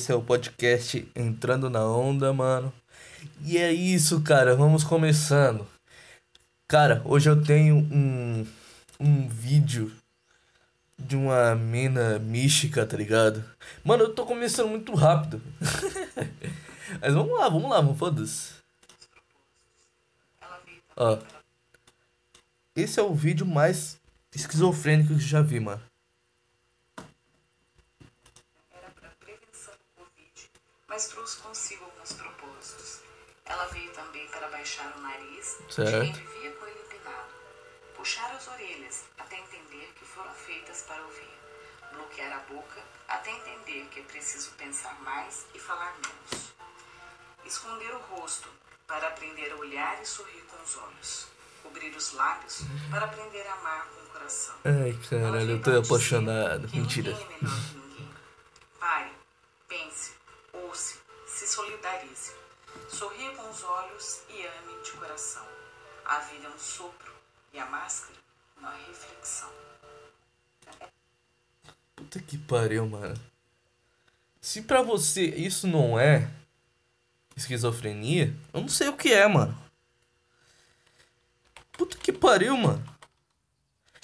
esse 0.00 0.10
é 0.10 0.14
o 0.14 0.22
podcast 0.22 1.06
Entrando 1.14 1.68
na 1.68 1.84
Onda, 1.84 2.32
mano. 2.32 2.72
E 3.44 3.58
é 3.58 3.70
isso, 3.70 4.22
cara, 4.22 4.56
vamos 4.56 4.82
começando. 4.82 5.66
Cara, 6.66 7.02
hoje 7.04 7.28
eu 7.28 7.44
tenho 7.44 7.76
um, 7.76 8.46
um 8.98 9.28
vídeo 9.28 9.92
de 10.98 11.16
uma 11.16 11.54
mina 11.54 12.18
mística, 12.18 12.86
tá 12.86 12.96
ligado? 12.96 13.44
Mano, 13.84 14.04
eu 14.04 14.14
tô 14.14 14.24
começando 14.24 14.70
muito 14.70 14.94
rápido. 14.94 15.42
Mas 16.98 17.12
vamos 17.12 17.38
lá, 17.38 17.50
vamos 17.50 17.70
lá, 17.70 17.94
foda-se. 17.94 18.54
Ó. 20.96 21.18
Esse 22.74 22.98
é 22.98 23.02
o 23.02 23.14
vídeo 23.14 23.44
mais 23.44 24.00
esquizofrênico 24.34 25.08
que 25.08 25.14
eu 25.16 25.18
já 25.18 25.42
vi, 25.42 25.60
mano. 25.60 25.82
era 28.70 28.90
para 28.92 29.10
prevenção 29.20 29.74
do 29.96 30.04
Mas 31.00 31.08
trouxe 31.08 31.38
consigo 31.38 31.82
alguns 31.86 32.12
propósitos. 32.12 33.00
Ela 33.46 33.64
veio 33.68 33.90
também 33.92 34.28
para 34.28 34.48
baixar 34.48 34.94
o 34.98 35.00
nariz 35.00 35.56
de 35.66 35.74
Certo. 35.74 36.02
quem 36.02 36.12
vivia 36.12 36.52
com 36.52 36.66
ele 36.66 36.78
empinado, 36.78 37.32
puxar 37.96 38.30
as 38.32 38.46
orelhas 38.46 39.04
até 39.16 39.38
entender 39.38 39.94
que 39.98 40.04
foram 40.04 40.30
feitas 40.34 40.82
para 40.82 41.02
ouvir, 41.02 41.30
bloquear 41.94 42.30
a 42.36 42.40
boca 42.52 42.82
até 43.08 43.30
entender 43.30 43.88
que 43.90 44.00
é 44.00 44.02
preciso 44.02 44.50
pensar 44.58 45.00
mais 45.00 45.46
e 45.54 45.58
falar 45.58 45.96
menos, 46.04 46.52
esconder 47.46 47.94
o 47.94 47.98
rosto 48.00 48.50
para 48.86 49.08
aprender 49.08 49.52
a 49.52 49.56
olhar 49.56 50.02
e 50.02 50.04
sorrir 50.04 50.42
com 50.50 50.62
os 50.62 50.76
olhos, 50.76 51.28
cobrir 51.62 51.96
os 51.96 52.12
lábios 52.12 52.60
para 52.90 53.06
aprender 53.06 53.46
a 53.46 53.54
amar 53.54 53.86
com 53.86 54.02
o 54.02 54.06
coração. 54.10 54.54
Ai, 54.66 54.94
caralho, 55.08 55.52
eu 55.52 55.62
tô 55.62 55.78
apaixonado. 55.78 56.68
Mentira. 56.74 57.16
Sorria 62.88 63.34
com 63.36 63.48
os 63.50 63.62
olhos 63.62 64.20
e 64.28 64.46
ame 64.46 64.82
de 64.82 64.92
coração. 64.92 65.46
A 66.04 66.18
vida 66.20 66.46
é 66.46 66.50
um 66.50 66.58
sopro 66.58 67.12
e 67.52 67.58
a 67.58 67.66
máscara 67.66 68.18
uma 68.60 68.72
reflexão. 68.72 69.50
Puta 71.96 72.20
que 72.20 72.36
pariu, 72.36 72.86
mano. 72.86 73.18
Se 74.40 74.62
pra 74.62 74.82
você 74.82 75.24
isso 75.24 75.66
não 75.66 75.98
é 75.98 76.30
esquizofrenia, 77.36 78.34
eu 78.52 78.60
não 78.60 78.68
sei 78.68 78.88
o 78.88 78.96
que 78.96 79.12
é, 79.12 79.26
mano. 79.26 79.56
Puta 81.72 81.96
que 81.96 82.12
pariu, 82.12 82.56
mano. 82.56 82.84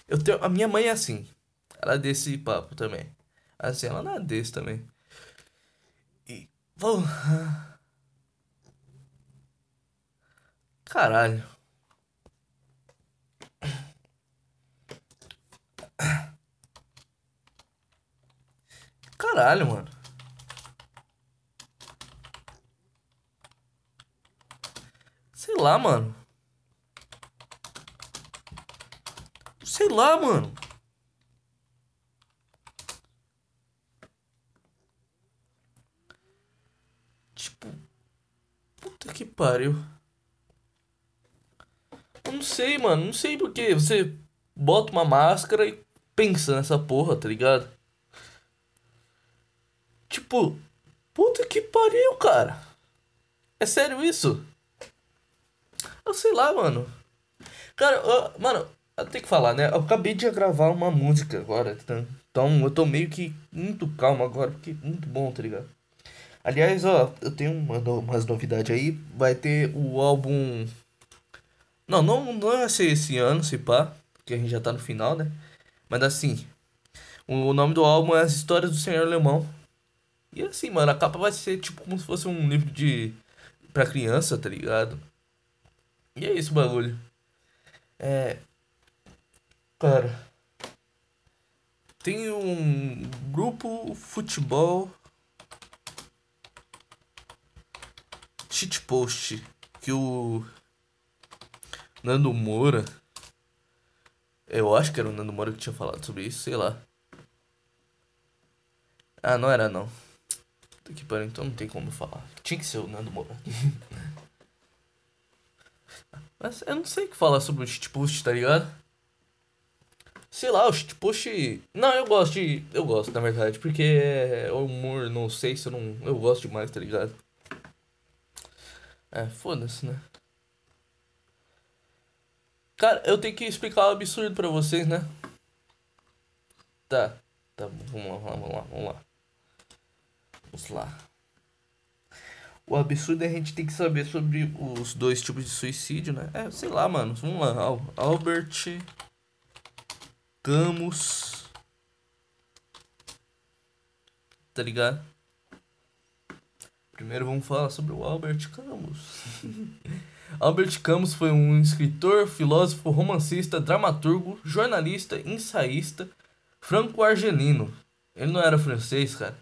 Eu 0.08 0.22
tenho, 0.22 0.42
a 0.42 0.48
minha 0.48 0.68
mãe 0.68 0.84
é 0.84 0.90
assim. 0.90 1.28
Ela 1.80 1.94
é 1.94 1.98
desse 1.98 2.38
papo 2.38 2.74
também. 2.74 3.10
Assim, 3.58 3.86
ela 3.86 4.02
não 4.02 4.16
é 4.16 4.20
desse 4.20 4.52
também. 4.52 4.86
E. 6.28 6.48
Vou. 6.76 7.02
Caralho. 10.88 11.44
Caralho, 19.18 19.66
mano. 19.66 19.90
Sei 25.34 25.54
lá, 25.56 25.78
mano. 25.78 26.14
Sei 29.64 29.88
lá, 29.88 30.16
mano. 30.20 30.54
Tipo. 37.34 37.68
Puta 38.80 39.12
que 39.12 39.24
pariu. 39.24 39.95
Sei, 42.56 42.78
mano. 42.78 43.04
Não 43.04 43.12
sei 43.12 43.36
porque 43.36 43.74
você 43.74 44.14
bota 44.56 44.90
uma 44.90 45.04
máscara 45.04 45.66
e 45.66 45.78
pensa 46.14 46.56
nessa 46.56 46.78
porra, 46.78 47.14
tá 47.14 47.28
ligado? 47.28 47.68
Tipo, 50.08 50.56
puta 51.12 51.44
que 51.46 51.60
pariu, 51.60 52.16
cara. 52.16 52.60
É 53.60 53.66
sério 53.66 54.04
isso? 54.04 54.44
Eu 56.04 56.14
sei 56.14 56.32
lá, 56.32 56.52
mano. 56.52 56.86
Cara, 57.76 57.96
eu- 57.98 58.40
mano, 58.40 58.66
eu 58.96 59.06
tenho 59.06 59.24
que 59.24 59.28
falar, 59.30 59.54
né? 59.54 59.68
Eu 59.70 59.76
acabei 59.80 60.14
de 60.14 60.30
gravar 60.30 60.70
uma 60.70 60.90
música 60.90 61.38
agora. 61.38 61.76
tá? 61.86 62.04
Então 62.30 62.60
eu 62.62 62.70
tô 62.70 62.86
meio 62.86 63.08
que 63.10 63.34
muito 63.52 63.88
calmo 63.96 64.24
agora, 64.24 64.50
porque 64.50 64.74
muito 64.82 65.08
bom, 65.08 65.32
tá 65.32 65.42
ligado? 65.42 65.68
Aliás, 66.44 66.84
ó, 66.84 67.12
eu 67.22 67.30
tenho 67.34 67.52
uma 67.52 67.78
umas 67.78 68.26
novidades 68.26 68.74
aí. 68.74 68.92
Vai 69.16 69.34
ter 69.34 69.72
o 69.76 70.00
álbum. 70.00 70.66
Não, 71.88 72.02
não, 72.02 72.32
não 72.32 72.40
vai 72.40 72.68
ser 72.68 72.86
esse 72.86 73.16
ano, 73.16 73.44
se 73.44 73.58
pá, 73.58 73.94
porque 74.14 74.34
a 74.34 74.36
gente 74.36 74.50
já 74.50 74.60
tá 74.60 74.72
no 74.72 74.78
final, 74.78 75.16
né? 75.16 75.30
Mas 75.88 76.02
assim, 76.02 76.46
o 77.28 77.52
nome 77.52 77.74
do 77.74 77.84
álbum 77.84 78.14
é 78.14 78.22
As 78.22 78.32
Histórias 78.34 78.70
do 78.70 78.76
Senhor 78.76 79.06
Alemão. 79.06 79.48
E 80.32 80.42
assim, 80.42 80.70
mano, 80.70 80.92
a 80.92 80.94
capa 80.94 81.18
vai 81.18 81.32
ser 81.32 81.58
tipo 81.58 81.82
como 81.82 81.98
se 81.98 82.04
fosse 82.04 82.28
um 82.28 82.48
livro 82.48 82.70
de. 82.70 83.12
pra 83.72 83.86
criança, 83.86 84.36
tá 84.36 84.48
ligado? 84.48 85.00
E 86.16 86.26
é 86.26 86.32
isso 86.32 86.50
o 86.50 86.54
bagulho. 86.54 86.98
É. 87.98 88.38
Cara. 89.78 90.26
Tem 92.02 92.30
um 92.30 93.02
grupo 93.32 93.94
futebol. 93.94 94.90
Shitpost. 98.50 99.42
Que 99.80 99.92
o. 99.92 100.44
Nando 102.06 102.32
Moura. 102.32 102.84
Eu 104.46 104.76
acho 104.76 104.92
que 104.92 105.00
era 105.00 105.08
o 105.08 105.12
Nando 105.12 105.32
Moura 105.32 105.50
que 105.50 105.58
tinha 105.58 105.72
falado 105.72 106.06
sobre 106.06 106.22
isso, 106.22 106.38
sei 106.38 106.54
lá. 106.54 106.80
Ah, 109.20 109.36
não 109.36 109.50
era 109.50 109.68
não. 109.68 109.88
Puta 110.70 110.92
que 110.94 111.04
pariu, 111.04 111.26
então 111.26 111.44
não 111.44 111.50
tem 111.50 111.66
como 111.66 111.90
falar. 111.90 112.24
Tinha 112.44 112.60
que 112.60 112.64
ser 112.64 112.78
o 112.78 112.86
Nando 112.86 113.10
Moura. 113.10 113.36
Mas 116.38 116.62
eu 116.64 116.76
não 116.76 116.84
sei 116.84 117.06
o 117.06 117.08
que 117.08 117.16
falar 117.16 117.40
sobre 117.40 117.64
o 117.64 117.66
shitpost, 117.66 118.22
tá 118.22 118.30
ligado? 118.30 118.72
Sei 120.30 120.52
lá, 120.52 120.68
o 120.68 120.72
shitpost. 120.72 121.60
Não, 121.74 121.92
eu 121.92 122.06
gosto 122.06 122.34
de. 122.34 122.64
Eu 122.72 122.84
gosto, 122.84 123.10
na 123.10 123.20
verdade, 123.20 123.58
porque 123.58 123.82
é 123.82 124.52
humor, 124.52 125.10
não 125.10 125.28
sei 125.28 125.56
se 125.56 125.66
eu 125.66 125.72
não. 125.72 125.98
Eu 126.06 126.16
gosto 126.20 126.46
demais, 126.46 126.70
tá 126.70 126.78
ligado? 126.78 127.12
É, 129.10 129.26
foda-se, 129.26 129.86
né? 129.86 130.00
Cara, 132.76 133.02
eu 133.06 133.16
tenho 133.18 133.34
que 133.34 133.44
explicar 133.44 133.86
o 133.86 133.90
absurdo 133.90 134.34
pra 134.34 134.48
vocês, 134.48 134.86
né? 134.86 135.06
Tá, 136.88 137.16
tá 137.56 137.66
vamos 137.66 138.22
lá, 138.22 138.30
vamos 138.30 138.52
lá, 138.52 138.60
vamos 138.70 138.84
lá. 138.86 138.96
Vamos 140.52 140.68
lá. 140.70 140.98
O 142.66 142.76
absurdo 142.76 143.22
é 143.22 143.28
a 143.28 143.30
gente 143.30 143.54
ter 143.54 143.64
que 143.64 143.72
saber 143.72 144.04
sobre 144.06 144.52
os 144.58 144.92
dois 144.94 145.22
tipos 145.22 145.44
de 145.44 145.50
suicídio, 145.50 146.12
né? 146.12 146.28
É, 146.34 146.50
sei 146.50 146.68
lá, 146.68 146.88
mano. 146.88 147.14
Vamos 147.14 147.40
lá. 147.40 147.54
Al- 147.62 147.94
Albert 147.96 148.80
Camus. 150.42 151.44
Tá 154.52 154.62
ligado? 154.62 155.04
Primeiro 156.92 157.26
vamos 157.26 157.46
falar 157.46 157.70
sobre 157.70 157.92
o 157.92 158.02
Albert 158.04 158.50
Camus. 158.50 158.98
Albert 160.38 160.80
Camus 160.82 161.14
foi 161.14 161.30
um 161.30 161.60
escritor, 161.60 162.26
filósofo, 162.26 162.90
romancista, 162.90 163.60
dramaturgo, 163.60 164.38
jornalista, 164.44 165.18
ensaísta, 165.20 166.08
franco-argelino. 166.60 167.72
Ele 168.14 168.32
não 168.32 168.40
era 168.40 168.58
francês, 168.58 169.14
cara. 169.14 169.36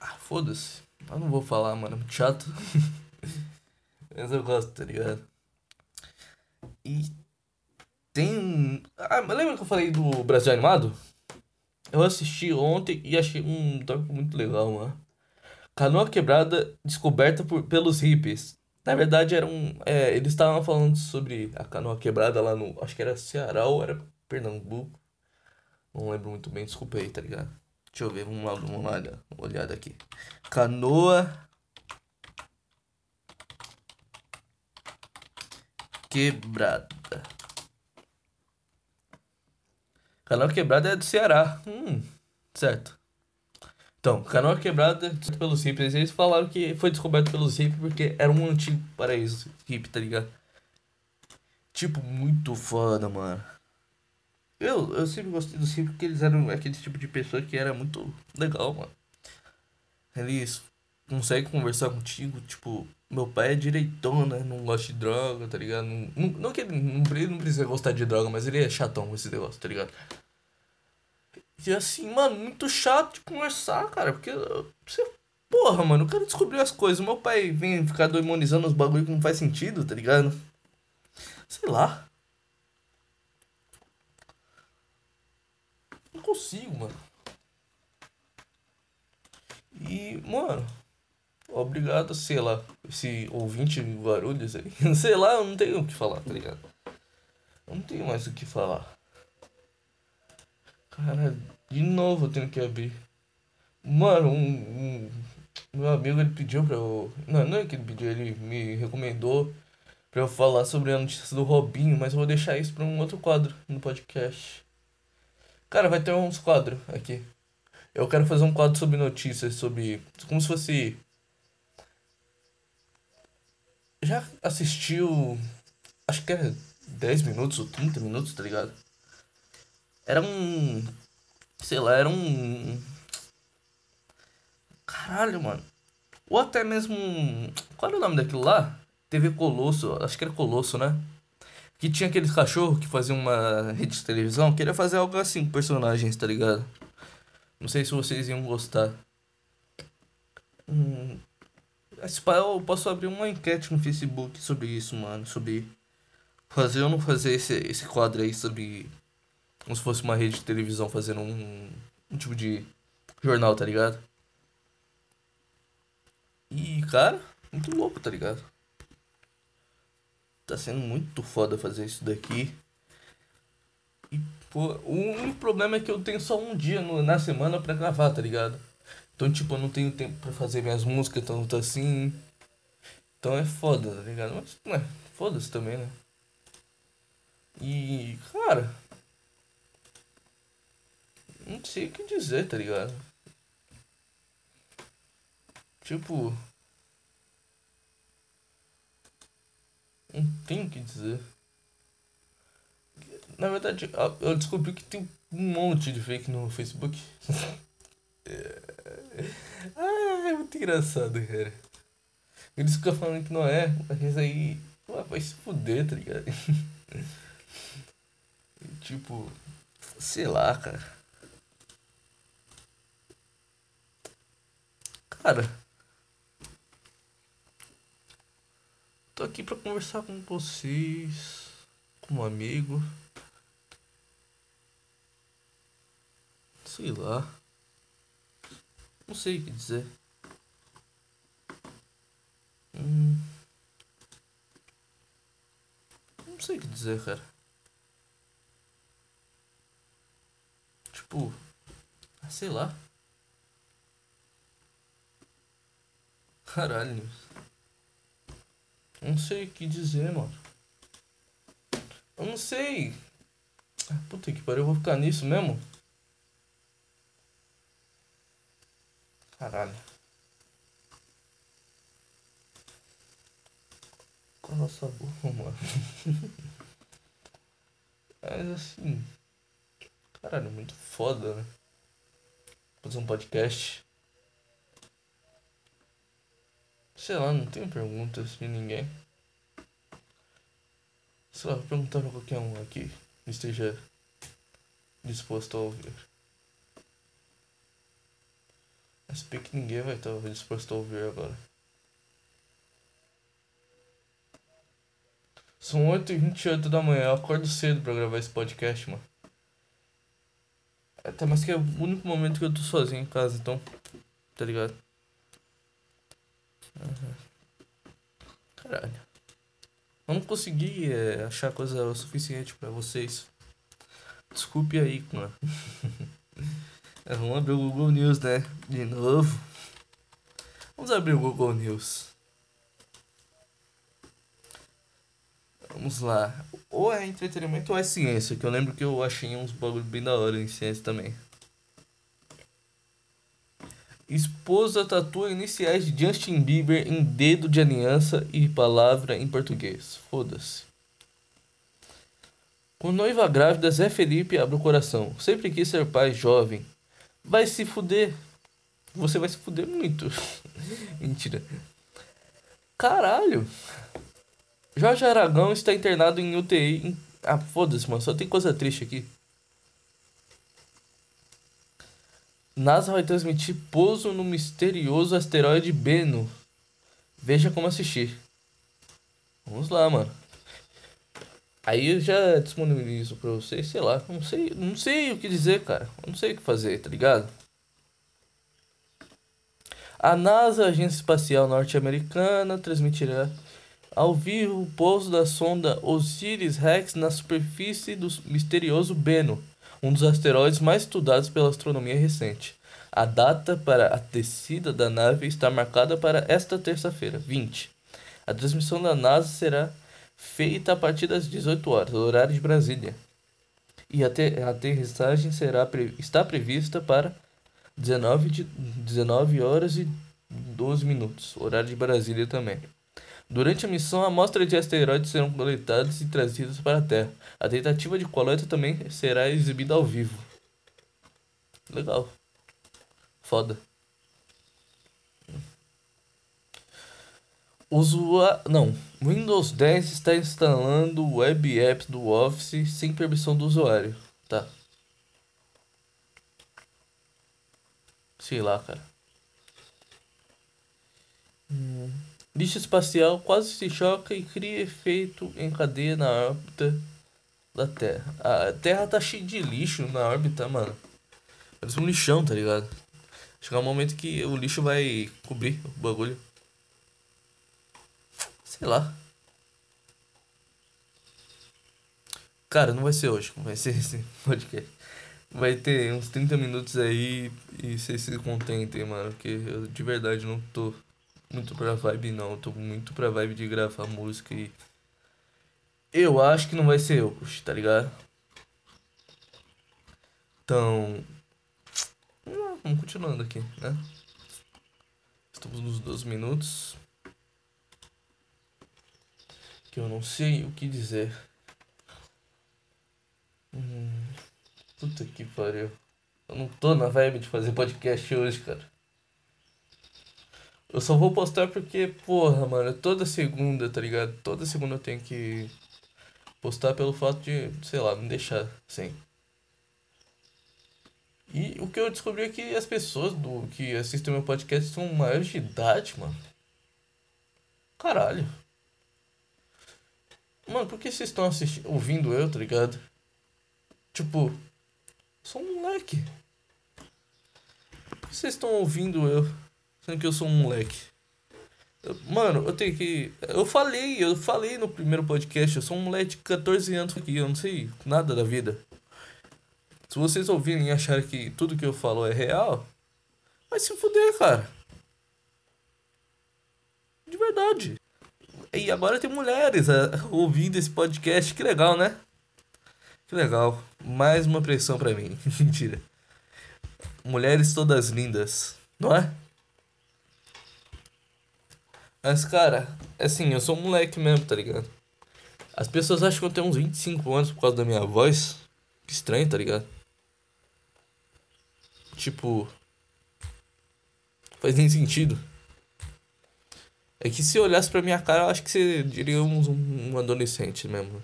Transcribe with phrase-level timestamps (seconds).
[0.00, 0.82] Ah, foda-se.
[1.10, 1.94] Eu não vou falar, mano.
[1.94, 2.46] é Muito chato.
[4.14, 5.26] Mas eu gosto, tá ligado?
[6.84, 7.10] E
[8.12, 8.82] tem.
[8.96, 10.94] Ah, lembra que eu falei do Brasil Animado?
[11.92, 15.03] Eu assisti ontem e achei um toque muito legal, mano.
[15.76, 18.58] Canoa quebrada descoberta por, pelos hippies.
[18.84, 19.76] Na verdade, era um.
[19.84, 22.76] É, eles estavam falando sobre a canoa quebrada lá no.
[22.82, 25.00] Acho que era Ceará ou era Pernambuco.
[25.92, 27.48] Não lembro muito bem, desculpa aí, tá ligado?
[27.90, 29.00] Deixa eu ver, vamos lá, vamos lá,
[29.30, 29.96] uma olhada aqui.
[30.50, 31.32] Canoa
[36.10, 37.22] quebrada.
[40.24, 41.60] Canoa quebrada é do Ceará.
[41.66, 42.02] Hum,
[42.54, 42.98] certo.
[44.04, 45.94] Então, Canoa Quebrada descoberto pelos hippies.
[45.94, 50.28] Eles falaram que foi descoberto pelos hippies porque era um antigo paraíso hippie, tá ligado?
[51.72, 53.42] Tipo, muito foda, mano.
[54.60, 57.72] Eu, eu sempre gostei dos hippies porque eles eram aquele tipo de pessoa que era
[57.72, 58.90] muito legal, mano.
[60.14, 60.62] Eles
[61.08, 64.40] conseguem conversar contigo, tipo, meu pai é direitão, né?
[64.40, 65.86] Não gosta de droga, tá ligado?
[65.86, 69.14] Não, não, não que ele não, não precisa gostar de droga, mas ele é chatão
[69.14, 69.90] esse negócio, tá ligado?
[71.66, 74.30] E assim, mano, muito chato de conversar, cara, porque
[74.86, 75.04] você.
[75.48, 77.04] Porra, mano, o cara descobriu as coisas.
[77.04, 80.32] Meu pai vem ficar demonizando os bagulho que não faz sentido, tá ligado?
[81.48, 82.08] Sei lá.
[86.12, 86.94] Não consigo, mano.
[89.80, 90.66] E, mano,
[91.48, 94.70] obrigado, sei lá, esse ouvinte de Guarulhos aí.
[94.94, 96.60] sei lá, eu não tenho o que falar, tá ligado?
[97.66, 98.96] Eu não tenho mais o que falar.
[100.90, 101.36] Cara,
[101.74, 102.92] de novo eu tenho que abrir.
[103.82, 105.10] Mano, um, um,
[105.74, 107.12] meu amigo ele pediu pra eu.
[107.26, 109.52] Não, não é que ele pediu, ele me recomendou
[110.10, 113.00] pra eu falar sobre a notícia do Robinho, mas eu vou deixar isso pra um
[113.00, 114.64] outro quadro no podcast.
[115.68, 117.20] Cara, vai ter uns quadros aqui.
[117.92, 120.00] Eu quero fazer um quadro sobre notícias, sobre.
[120.28, 120.96] Como se fosse.
[124.02, 125.38] Já assistiu.
[126.06, 126.54] Acho que era
[126.86, 128.72] 10 minutos ou 30 minutos, tá ligado?
[130.06, 130.84] Era um.
[131.64, 132.78] Sei lá, era um.
[134.84, 135.62] Caralho, mano.
[136.28, 136.94] Ou até mesmo.
[137.74, 138.78] Qual era o nome daquilo lá?
[139.08, 140.94] TV Colosso, acho que era Colosso, né?
[141.78, 144.54] Que tinha aqueles cachorros que faziam uma rede de televisão.
[144.54, 146.62] Queria fazer algo assim com personagens, tá ligado?
[147.58, 148.92] Não sei se vocês iam gostar.
[150.68, 151.16] Hum,
[152.26, 155.24] eu posso abrir uma enquete no Facebook sobre isso, mano.
[155.24, 155.66] Sobre
[156.50, 158.86] fazer ou não fazer esse, esse quadro aí sobre
[159.64, 161.70] como se fosse uma rede de televisão fazendo um,
[162.10, 162.64] um tipo de
[163.22, 163.98] jornal, tá ligado?
[166.50, 167.20] E, cara,
[167.50, 168.42] muito louco, tá ligado?
[170.46, 172.54] Tá sendo muito foda fazer isso daqui.
[174.12, 174.20] E,
[174.50, 177.74] pô, o único problema é que eu tenho só um dia no, na semana pra
[177.74, 178.60] gravar, tá ligado?
[179.16, 182.12] Então, tipo, eu não tenho tempo pra fazer minhas músicas tanto assim.
[183.18, 184.34] Então é foda, tá ligado?
[184.34, 184.84] Mas, é,
[185.14, 185.88] foda-se também, né?
[187.60, 188.74] E, cara,
[191.46, 192.94] não sei o que dizer, tá ligado?
[195.82, 196.36] Tipo.
[200.12, 201.20] Não tenho o que dizer.
[203.36, 206.96] Na verdade, eu descobri que tem um monte de fake no Facebook.
[209.76, 211.52] ah, é muito engraçado, cara.
[212.56, 214.58] Eles ficam falando que não é, mas aí.
[215.08, 216.24] vai se fuder, tá ligado?
[218.80, 219.30] tipo.
[219.98, 221.03] Sei lá, cara.
[225.24, 225.42] Cara,
[229.14, 231.48] tô aqui pra conversar com vocês,
[232.02, 232.78] como amigo.
[236.66, 237.26] Sei lá.
[239.08, 239.86] Não sei o que dizer.
[242.74, 243.16] Hum.
[246.26, 247.24] Não sei o que dizer, cara.
[250.92, 251.32] Tipo,
[252.28, 252.76] sei lá.
[256.54, 257.10] Caralho.
[259.02, 260.32] Não sei o que dizer, mano.
[262.16, 262.94] Eu não sei.
[263.90, 265.60] Ah, puta que pariu, eu vou ficar nisso mesmo?
[269.36, 269.74] Caralho.
[274.40, 275.58] Cala essa boca, mano.
[278.22, 279.04] Mas assim.
[280.22, 281.44] Caralho, muito foda, né?
[282.80, 283.83] Fazer um podcast.
[286.96, 288.88] Sei lá, não tenho perguntas de ninguém.
[291.32, 292.90] Sei lá, vou perguntar pra qualquer um aqui
[293.24, 293.76] que esteja
[295.02, 295.92] disposto a ouvir.
[299.08, 301.36] Mas que ninguém vai estar disposto a ouvir agora.
[305.58, 309.02] São 8h28 da manhã, eu acordo cedo pra gravar esse podcast, mano.
[311.02, 313.60] Até mais que é o único momento que eu tô sozinho em casa, então.
[314.34, 314.83] Tá ligado?
[316.80, 317.14] Uhum.
[318.56, 319.00] Caralho.
[320.06, 323.26] Eu não consegui é, achar coisa o suficiente para vocês.
[324.32, 325.32] Desculpe aí, mano.
[327.06, 328.44] Vamos abrir o Google News, né?
[328.68, 329.38] De novo.
[330.76, 332.08] Vamos abrir o Google News.
[335.70, 336.34] Vamos lá.
[336.70, 338.36] Ou é entretenimento ou é ciência.
[338.36, 341.14] Que eu lembro que eu achei uns bagulho bem da hora em ciência também.
[344.08, 349.98] Esposa tatua iniciais de Justin Bieber em dedo de aliança e palavra em português.
[350.10, 350.62] Foda-se.
[352.78, 355.14] Com noiva grávida, Zé Felipe abre o coração.
[355.18, 356.64] Sempre quis ser pai jovem.
[357.24, 358.12] Vai se fuder.
[358.94, 360.12] Você vai se fuder muito.
[361.00, 361.42] Mentira.
[362.76, 363.48] Caralho.
[364.76, 366.88] Jorge Aragão está internado em UTI.
[366.88, 366.96] Em...
[367.22, 368.02] Ah, foda-se, mano.
[368.02, 369.04] Só tem coisa triste aqui.
[372.56, 376.30] NASA vai transmitir pouso no misterioso asteroide Beno.
[377.20, 378.16] Veja como assistir.
[379.44, 380.10] Vamos lá, mano.
[381.66, 385.64] Aí eu já disponibilizo pra vocês, sei lá, não sei, não sei o que dizer,
[385.64, 385.88] cara.
[386.06, 387.28] não sei o que fazer, tá ligado?
[389.98, 393.28] A NASA, a Agência Espacial Norte-Americana, transmitirá
[393.96, 399.42] ao vivo o pouso da sonda Osiris-Rex na superfície do misterioso Beno
[399.84, 402.56] um dos asteroides mais estudados pela astronomia recente.
[402.90, 407.70] A data para a descida da nave está marcada para esta terça-feira, 20.
[408.26, 409.70] A transmissão da NASA será
[410.16, 412.94] feita a partir das 18 horas, horário de Brasília.
[413.90, 414.08] E a,
[414.48, 417.14] aterrissagem será, está prevista para
[417.76, 419.86] 19, de, 19 horas e
[420.30, 422.58] 12 minutos, horário de Brasília também.
[423.28, 427.10] Durante a missão, amostras de asteroides serão coletadas e trazidas para a Terra.
[427.40, 430.16] A tentativa de coleta também será exibida ao vivo.
[431.70, 432.08] Legal.
[433.22, 433.58] Foda.
[437.70, 438.42] Usua...
[438.48, 438.76] Não.
[439.02, 443.96] Windows 10 está instalando web apps do Office sem permissão do usuário.
[444.28, 444.46] Tá.
[448.18, 448.80] Sei lá, cara.
[451.50, 451.90] Hum.
[452.36, 456.74] Lixo espacial quase se choca e cria efeito em cadeia na órbita
[457.54, 458.14] da Terra.
[458.18, 460.74] A Terra tá cheia de lixo na órbita, mano.
[461.60, 462.68] Parece um lixão, tá ligado?
[463.40, 466.18] Chegar um momento que o lixo vai cobrir o bagulho.
[468.44, 468.92] Sei lá.
[472.50, 474.68] Cara, não vai ser hoje, vai ser esse podcast.
[475.30, 477.30] Vai ter uns 30 minutos aí
[477.62, 479.10] e vocês se contentem, mano.
[479.12, 480.74] Porque eu de verdade não tô
[481.34, 484.50] muito pra vibe não, tô muito pra vibe de gravar música e.
[485.92, 487.90] Eu acho que não vai ser eu, tá ligado?
[490.42, 491.04] Então.
[492.62, 493.76] Vamos continuando aqui, né?
[495.32, 496.76] Estamos nos 12 minutos.
[499.70, 501.14] Que eu não sei o que dizer.
[503.52, 504.06] Hum,
[504.78, 505.70] puta que pariu.
[506.28, 508.73] Eu não tô na vibe de fazer podcast hoje, cara.
[510.74, 514.12] Eu só vou postar porque, porra, mano, toda segunda, tá ligado?
[514.24, 515.48] Toda segunda eu tenho que
[516.42, 518.92] postar pelo fato de, sei lá, me deixar sem.
[521.32, 524.92] E o que eu descobri é que as pessoas do que assistem meu podcast são
[524.94, 526.16] maiores de idade, mano.
[527.78, 528.26] Caralho.
[530.48, 532.80] Mano, por que vocês estão assistindo, ouvindo eu, tá ligado?
[533.92, 534.36] Tipo,
[535.22, 536.04] sou um moleque.
[538.00, 539.43] Por que vocês estão ouvindo eu?
[539.84, 540.94] Sendo que eu sou um moleque.
[542.08, 543.12] Mano, eu tenho que.
[543.28, 547.16] Eu falei, eu falei no primeiro podcast, eu sou um moleque de 14 anos aqui,
[547.16, 548.58] eu não sei nada da vida.
[549.88, 552.66] Se vocês ouvirem e acharem que tudo que eu falo é real,
[553.50, 554.50] vai se fuder, cara.
[557.08, 557.76] De verdade.
[558.52, 561.96] E agora tem mulheres uh, ouvindo esse podcast, que legal, né?
[563.06, 563.62] Que legal.
[563.84, 565.18] Mais uma pressão para mim.
[565.38, 565.80] Mentira.
[567.04, 569.12] Mulheres todas lindas, não é?
[572.04, 574.68] Mas, cara, assim, eu sou um moleque mesmo, tá ligado?
[575.56, 578.36] As pessoas acham que eu tenho uns 25 anos por causa da minha voz.
[578.86, 579.66] Que estranho, tá ligado?
[581.96, 582.46] Tipo.
[584.38, 585.18] Faz nem sentido.
[587.00, 590.68] É que se olhasse pra minha cara, eu acho que você diria um, um adolescente
[590.68, 591.02] mesmo.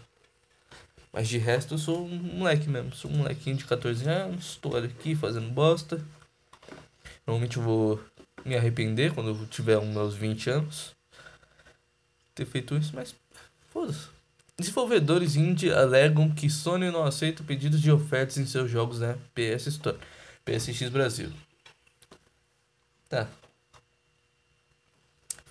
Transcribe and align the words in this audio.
Mas 1.10 1.28
de 1.30 1.38
resto, 1.38 1.74
eu 1.74 1.78
sou 1.78 2.04
um 2.04 2.14
moleque 2.14 2.68
mesmo. 2.68 2.94
Sou 2.94 3.10
um 3.10 3.16
molequinho 3.16 3.56
de 3.56 3.64
14 3.64 4.06
anos. 4.06 4.56
Tô 4.56 4.76
aqui 4.76 5.14
fazendo 5.14 5.48
bosta. 5.48 5.98
Normalmente 7.26 7.56
eu 7.56 7.62
vou 7.62 8.00
me 8.44 8.56
arrepender 8.56 9.12
quando 9.12 9.30
eu 9.30 9.46
tiver 9.46 9.78
uns 9.78 9.94
meus 9.94 10.14
20 10.14 10.50
anos. 10.50 10.94
Ter 12.34 12.46
feito 12.46 12.76
isso, 12.76 12.92
mas 12.94 13.14
foda-se. 13.70 14.08
Desenvolvedores 14.58 15.36
indie 15.36 15.72
alegam 15.72 16.30
que 16.30 16.50
Sony 16.50 16.90
não 16.90 17.04
aceita 17.04 17.42
pedidos 17.42 17.80
de 17.80 17.90
ofertas 17.90 18.36
em 18.36 18.46
seus 18.46 18.70
jogos 18.70 19.00
na 19.00 19.16
PS 19.34 19.66
Store, 19.68 19.98
PSX 20.44 20.90
Brasil. 20.90 21.32
Tá. 23.08 23.26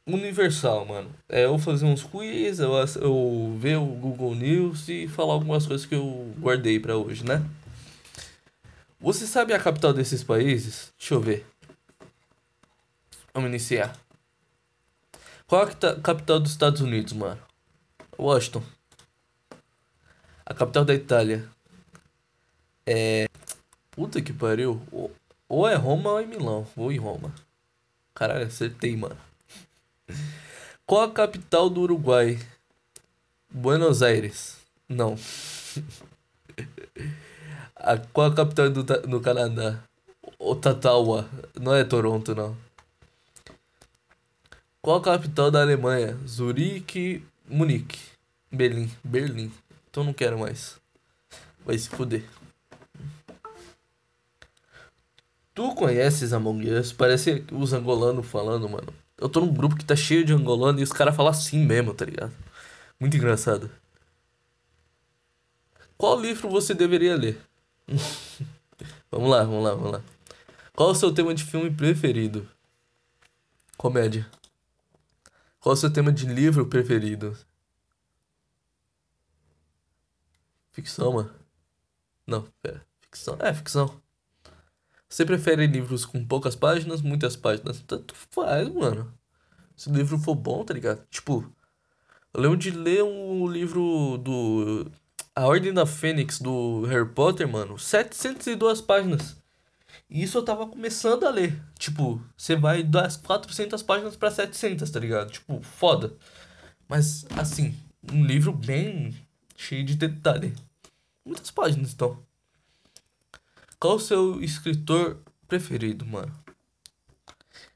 universal, 0.06 0.86
mano. 0.86 1.10
É 1.28 1.46
eu 1.46 1.58
fazer 1.58 1.88
uns 1.88 2.04
quiz, 2.04 2.60
eu, 2.60 2.74
eu 3.02 3.58
ver 3.60 3.78
o 3.78 3.86
Google 3.88 4.36
News 4.36 4.88
e 4.88 5.08
falar 5.08 5.34
algumas 5.34 5.66
coisas 5.66 5.88
que 5.88 5.96
eu 5.96 6.32
guardei 6.38 6.80
para 6.80 6.96
hoje, 6.96 7.26
né? 7.26 7.44
Você 9.00 9.26
sabe 9.26 9.52
a 9.52 9.60
capital 9.60 9.94
desses 9.94 10.24
países? 10.24 10.94
Deixa 10.96 11.16
eu 11.16 11.20
ver. 11.20 11.44
Vamos 13.34 13.50
iniciar. 13.50 13.98
Qual 15.48 15.68
é 15.68 15.72
a 15.72 16.00
capital 16.00 16.40
dos 16.40 16.52
Estados 16.52 16.82
Unidos, 16.82 17.14
mano? 17.14 17.42
Washington. 18.16 18.62
A 20.52 20.54
capital 20.54 20.84
da 20.84 20.94
Itália. 20.94 21.48
É. 22.86 23.30
Puta 23.90 24.22
que 24.22 24.34
pariu. 24.34 24.82
Ou 25.48 25.66
é 25.66 25.76
Roma 25.76 26.10
ou 26.10 26.20
é 26.20 26.26
Milão. 26.26 26.68
Ou 26.76 26.92
em 26.92 26.98
Roma. 26.98 27.34
Caralho, 28.14 28.48
acertei, 28.48 28.98
mano. 28.98 29.16
Qual 30.86 31.04
a 31.04 31.10
capital 31.10 31.70
do 31.70 31.80
Uruguai? 31.80 32.38
Buenos 33.50 34.04
Aires. 34.04 34.58
Não. 34.90 35.16
a, 37.78 37.98
qual 38.12 38.28
a 38.28 38.36
capital 38.36 38.70
do, 38.70 38.84
do 38.84 39.22
Canadá? 39.22 39.82
Ottawa. 40.38 41.30
Não 41.58 41.74
é 41.74 41.86
Toronto, 41.86 42.36
não. 42.36 42.58
Qual 44.82 44.98
a 44.98 45.02
capital 45.02 45.50
da 45.50 45.62
Alemanha? 45.62 46.18
Zurique, 46.28 47.24
Munique. 47.48 48.00
Berlim. 48.52 48.92
Berlim. 49.02 49.50
Então 49.92 50.06
não 50.06 50.14
quero 50.14 50.40
mais. 50.40 50.80
Vai 51.66 51.78
se 51.78 51.90
fuder. 51.90 52.24
Tu 55.54 55.76
conheces 55.76 56.32
Among 56.32 56.72
Us? 56.72 56.94
Parece 56.94 57.46
os 57.52 57.74
angolanos 57.74 58.26
falando, 58.26 58.70
mano. 58.70 58.88
Eu 59.18 59.28
tô 59.28 59.42
num 59.42 59.54
grupo 59.54 59.76
que 59.76 59.84
tá 59.84 59.96
cheio 59.96 60.24
de 60.24 60.32
angolano 60.32 60.80
e 60.80 60.84
os 60.84 60.94
caras 60.94 61.14
falam 61.14 61.32
assim 61.32 61.60
mesmo, 61.60 61.94
tá 61.94 62.06
ligado? 62.06 62.32
Muito 62.98 63.18
engraçado. 63.18 63.70
Qual 65.98 66.20
livro 66.20 66.50
você 66.50 66.74
deveria 66.74 67.18
ler? 67.18 67.38
vamos 69.12 69.30
lá, 69.30 69.44
vamos 69.44 69.64
lá, 69.64 69.74
vamos 69.76 69.92
lá. 69.92 70.02
Qual 70.74 70.90
o 70.90 70.96
seu 70.96 71.14
tema 71.14 71.34
de 71.36 71.44
filme 71.44 71.70
preferido? 71.70 72.50
Comédia. 73.78 74.26
Qual 75.60 75.74
o 75.74 75.78
seu 75.78 75.92
tema 75.92 76.14
de 76.14 76.26
livro 76.26 76.66
preferido? 76.66 77.38
Ficção, 80.72 81.14
mano. 81.14 81.34
Não, 82.26 82.48
pera. 82.62 82.86
Ficção. 83.02 83.38
É, 83.40 83.54
ficção. 83.54 84.02
Você 85.10 85.26
prefere 85.26 85.68
livros 85.68 86.06
com 86.06 86.26
poucas 86.26 86.56
páginas, 86.56 87.02
muitas 87.02 87.36
páginas? 87.36 87.82
Tanto 87.86 88.16
faz, 88.16 88.70
mano. 88.70 89.14
Se 89.76 89.90
o 89.90 89.94
livro 89.94 90.18
for 90.18 90.36
bom, 90.36 90.64
tá 90.64 90.74
ligado? 90.74 91.06
Tipo, 91.10 91.54
eu 92.34 92.42
lembro 92.42 92.58
de 92.58 92.72
ler 92.72 93.04
um 93.04 93.48
livro 93.48 94.18
do. 94.18 94.90
A 95.36 95.46
Ordem 95.48 95.74
da 95.74 95.86
Fênix 95.86 96.40
do 96.40 96.86
Harry 96.86 97.08
Potter, 97.08 97.48
mano. 97.48 97.78
702 97.78 98.82
páginas. 98.82 99.36
E 100.10 100.24
isso 100.24 100.38
eu 100.38 100.46
tava 100.46 100.68
começando 100.68 101.26
a 101.26 101.30
ler. 101.30 101.62
Tipo, 101.78 102.22
você 102.38 102.56
vai 102.56 102.84
das 102.84 103.18
400 103.18 103.84
páginas 103.84 104.16
para 104.16 104.32
700, 104.32 104.90
tá 104.90 105.00
ligado? 105.00 105.32
Tipo, 105.32 105.62
foda. 105.62 106.16
Mas, 106.88 107.26
assim, 107.38 107.76
um 108.12 108.26
livro 108.26 108.54
bem 108.54 109.14
cheio 109.62 109.86
de 109.86 109.96
detalhe. 109.96 110.54
Muitas 111.24 111.52
páginas, 111.52 111.94
então. 111.94 112.18
Qual 113.80 113.96
o 113.96 114.00
seu 114.00 114.42
escritor 114.42 115.22
preferido, 115.48 116.06
mano? 116.06 116.34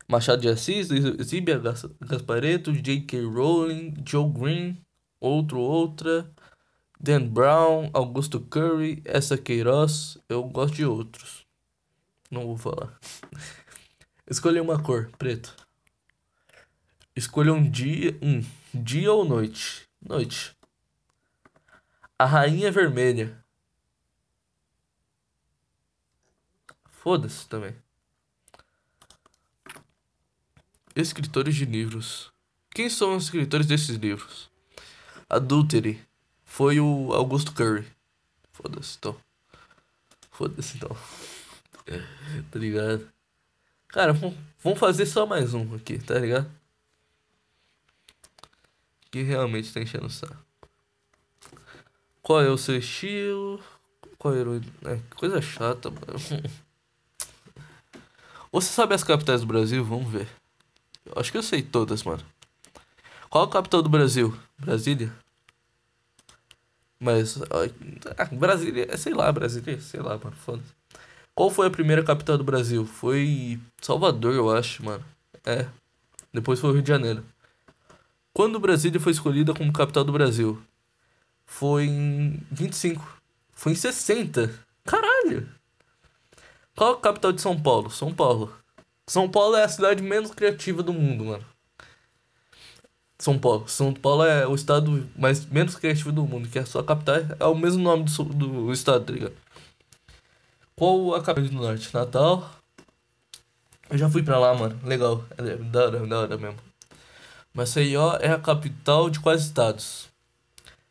Machado 0.07 0.41
de 0.41 0.49
Assis, 0.49 0.89
Zíbia 1.23 1.61
Gaspareto, 2.01 2.73
J.K. 2.73 3.23
Rowling, 3.25 3.93
Joe 4.05 4.29
Green, 4.31 4.77
outro, 5.19 5.59
outra, 5.59 6.29
Dan 6.99 7.27
Brown, 7.27 7.89
Augusto 7.93 8.39
Curry, 8.39 9.01
essa 9.05 9.37
Queiroz. 9.37 10.17
Eu 10.27 10.43
gosto 10.43 10.75
de 10.75 10.85
outros. 10.85 11.45
Não 12.29 12.45
vou 12.45 12.57
falar. 12.57 12.99
Escolha 14.29 14.61
uma 14.61 14.81
cor, 14.81 15.09
preto. 15.17 15.55
Escolha 17.15 17.53
um 17.53 17.67
dia, 17.69 18.17
um 18.21 18.43
dia 18.73 19.11
ou 19.11 19.23
noite. 19.23 19.87
Noite. 20.07 20.54
A 22.17 22.25
rainha 22.25 22.71
vermelha. 22.71 23.43
Foda-se 26.89 27.47
também. 27.47 27.75
Escritores 30.95 31.55
de 31.55 31.65
livros. 31.65 32.31
Quem 32.71 32.89
são 32.89 33.17
os 33.17 33.25
escritores 33.25 33.67
desses 33.67 33.97
livros? 33.97 34.49
Adultery. 35.29 36.01
Foi 36.45 36.79
o 36.79 37.11
Augusto 37.11 37.53
Curry. 37.53 37.85
Foda-se, 38.53 38.97
então. 38.97 39.19
Foda-se, 40.31 40.77
então. 40.77 40.95
tá 42.49 42.57
ligado? 42.57 43.11
Cara, 43.89 44.13
vamos 44.13 44.79
fazer 44.79 45.05
só 45.05 45.25
mais 45.25 45.53
um 45.53 45.75
aqui, 45.75 45.99
tá 45.99 46.17
ligado? 46.17 46.49
Que 49.11 49.21
realmente 49.21 49.73
tá 49.73 49.81
enchendo 49.81 50.05
o 50.05 50.09
saco. 50.09 50.45
Qual 52.25 52.41
é 52.41 52.49
o 52.49 52.57
seu 52.57 52.75
estilo? 52.75 53.61
Qual 54.17 54.33
é 54.33 54.41
o... 54.41 54.55
É, 54.89 54.99
coisa 55.15 55.39
chata, 55.43 55.91
mano. 55.91 56.17
Você 58.51 58.73
sabe 58.73 58.95
as 58.95 59.03
capitais 59.03 59.41
do 59.41 59.47
Brasil? 59.47 59.85
Vamos 59.85 60.11
ver. 60.11 60.27
Eu 61.05 61.13
acho 61.17 61.31
que 61.31 61.37
eu 61.37 61.43
sei 61.43 61.61
todas, 61.61 62.01
mano. 62.01 62.23
Qual 63.29 63.43
a 63.43 63.47
capital 63.47 63.83
do 63.83 63.89
Brasil? 63.89 64.35
Brasília? 64.57 65.13
Mas. 66.99 67.39
Ah, 68.17 68.25
Brasília, 68.31 68.97
sei 68.97 69.13
lá, 69.13 69.31
Brasília, 69.31 69.79
sei 69.79 69.99
lá, 69.99 70.17
mano. 70.17 70.35
Foda. 70.35 70.63
Qual 71.35 71.51
foi 71.51 71.67
a 71.67 71.71
primeira 71.71 72.03
capital 72.03 72.39
do 72.39 72.43
Brasil? 72.43 72.87
Foi 72.87 73.59
Salvador, 73.79 74.33
eu 74.33 74.49
acho, 74.49 74.83
mano. 74.83 75.05
É. 75.45 75.67
Depois 76.33 76.59
foi 76.59 76.71
o 76.71 76.73
Rio 76.73 76.81
de 76.81 76.89
Janeiro. 76.89 77.23
Quando 78.33 78.59
Brasília 78.59 78.99
foi 78.99 79.11
escolhida 79.11 79.53
como 79.53 79.71
capital 79.71 80.03
do 80.03 80.11
Brasil? 80.11 80.59
Foi 81.45 81.85
em 81.85 82.41
25. 82.51 83.21
Foi 83.53 83.71
em 83.71 83.75
60. 83.75 84.53
Caralho! 84.83 85.47
Qual 86.75 86.93
a 86.93 86.99
capital 86.99 87.31
de 87.31 87.41
São 87.41 87.59
Paulo? 87.59 87.89
São 87.89 88.13
Paulo. 88.13 88.53
São 89.07 89.29
Paulo 89.29 89.55
é 89.55 89.63
a 89.63 89.69
cidade 89.69 90.03
menos 90.03 90.31
criativa 90.31 90.83
do 90.83 90.91
mundo, 90.91 91.25
mano. 91.25 91.45
São 93.17 93.39
Paulo. 93.39 93.67
São 93.67 93.93
Paulo 93.93 94.23
é 94.23 94.45
o 94.45 94.55
estado 94.55 95.09
mais 95.15 95.45
menos 95.45 95.75
criativo 95.75 96.11
do 96.11 96.25
mundo, 96.25 96.49
que 96.49 96.59
é 96.59 96.63
a 96.63 96.65
sua 96.65 96.83
capital. 96.83 97.15
É 97.39 97.45
o 97.45 97.55
mesmo 97.55 97.81
nome 97.81 98.03
do, 98.03 98.23
do 98.23 98.73
estado, 98.73 99.05
tá 99.05 99.13
ligado? 99.13 99.35
Qual 100.75 101.15
a 101.15 101.23
capital 101.23 101.49
do 101.49 101.55
norte? 101.55 101.93
Natal. 101.93 102.51
Eu 103.89 103.97
já 103.97 104.09
fui 104.09 104.23
pra 104.23 104.37
lá, 104.37 104.53
mano. 104.53 104.77
Legal. 104.83 105.23
É 105.37 105.55
da 105.55 105.85
hora, 105.85 106.07
da 106.07 106.19
hora 106.19 106.37
mesmo. 106.37 106.59
Maceió 107.53 108.17
é 108.19 108.31
a 108.31 108.39
capital 108.39 109.09
de 109.09 109.21
quais 109.21 109.43
estados? 109.43 110.09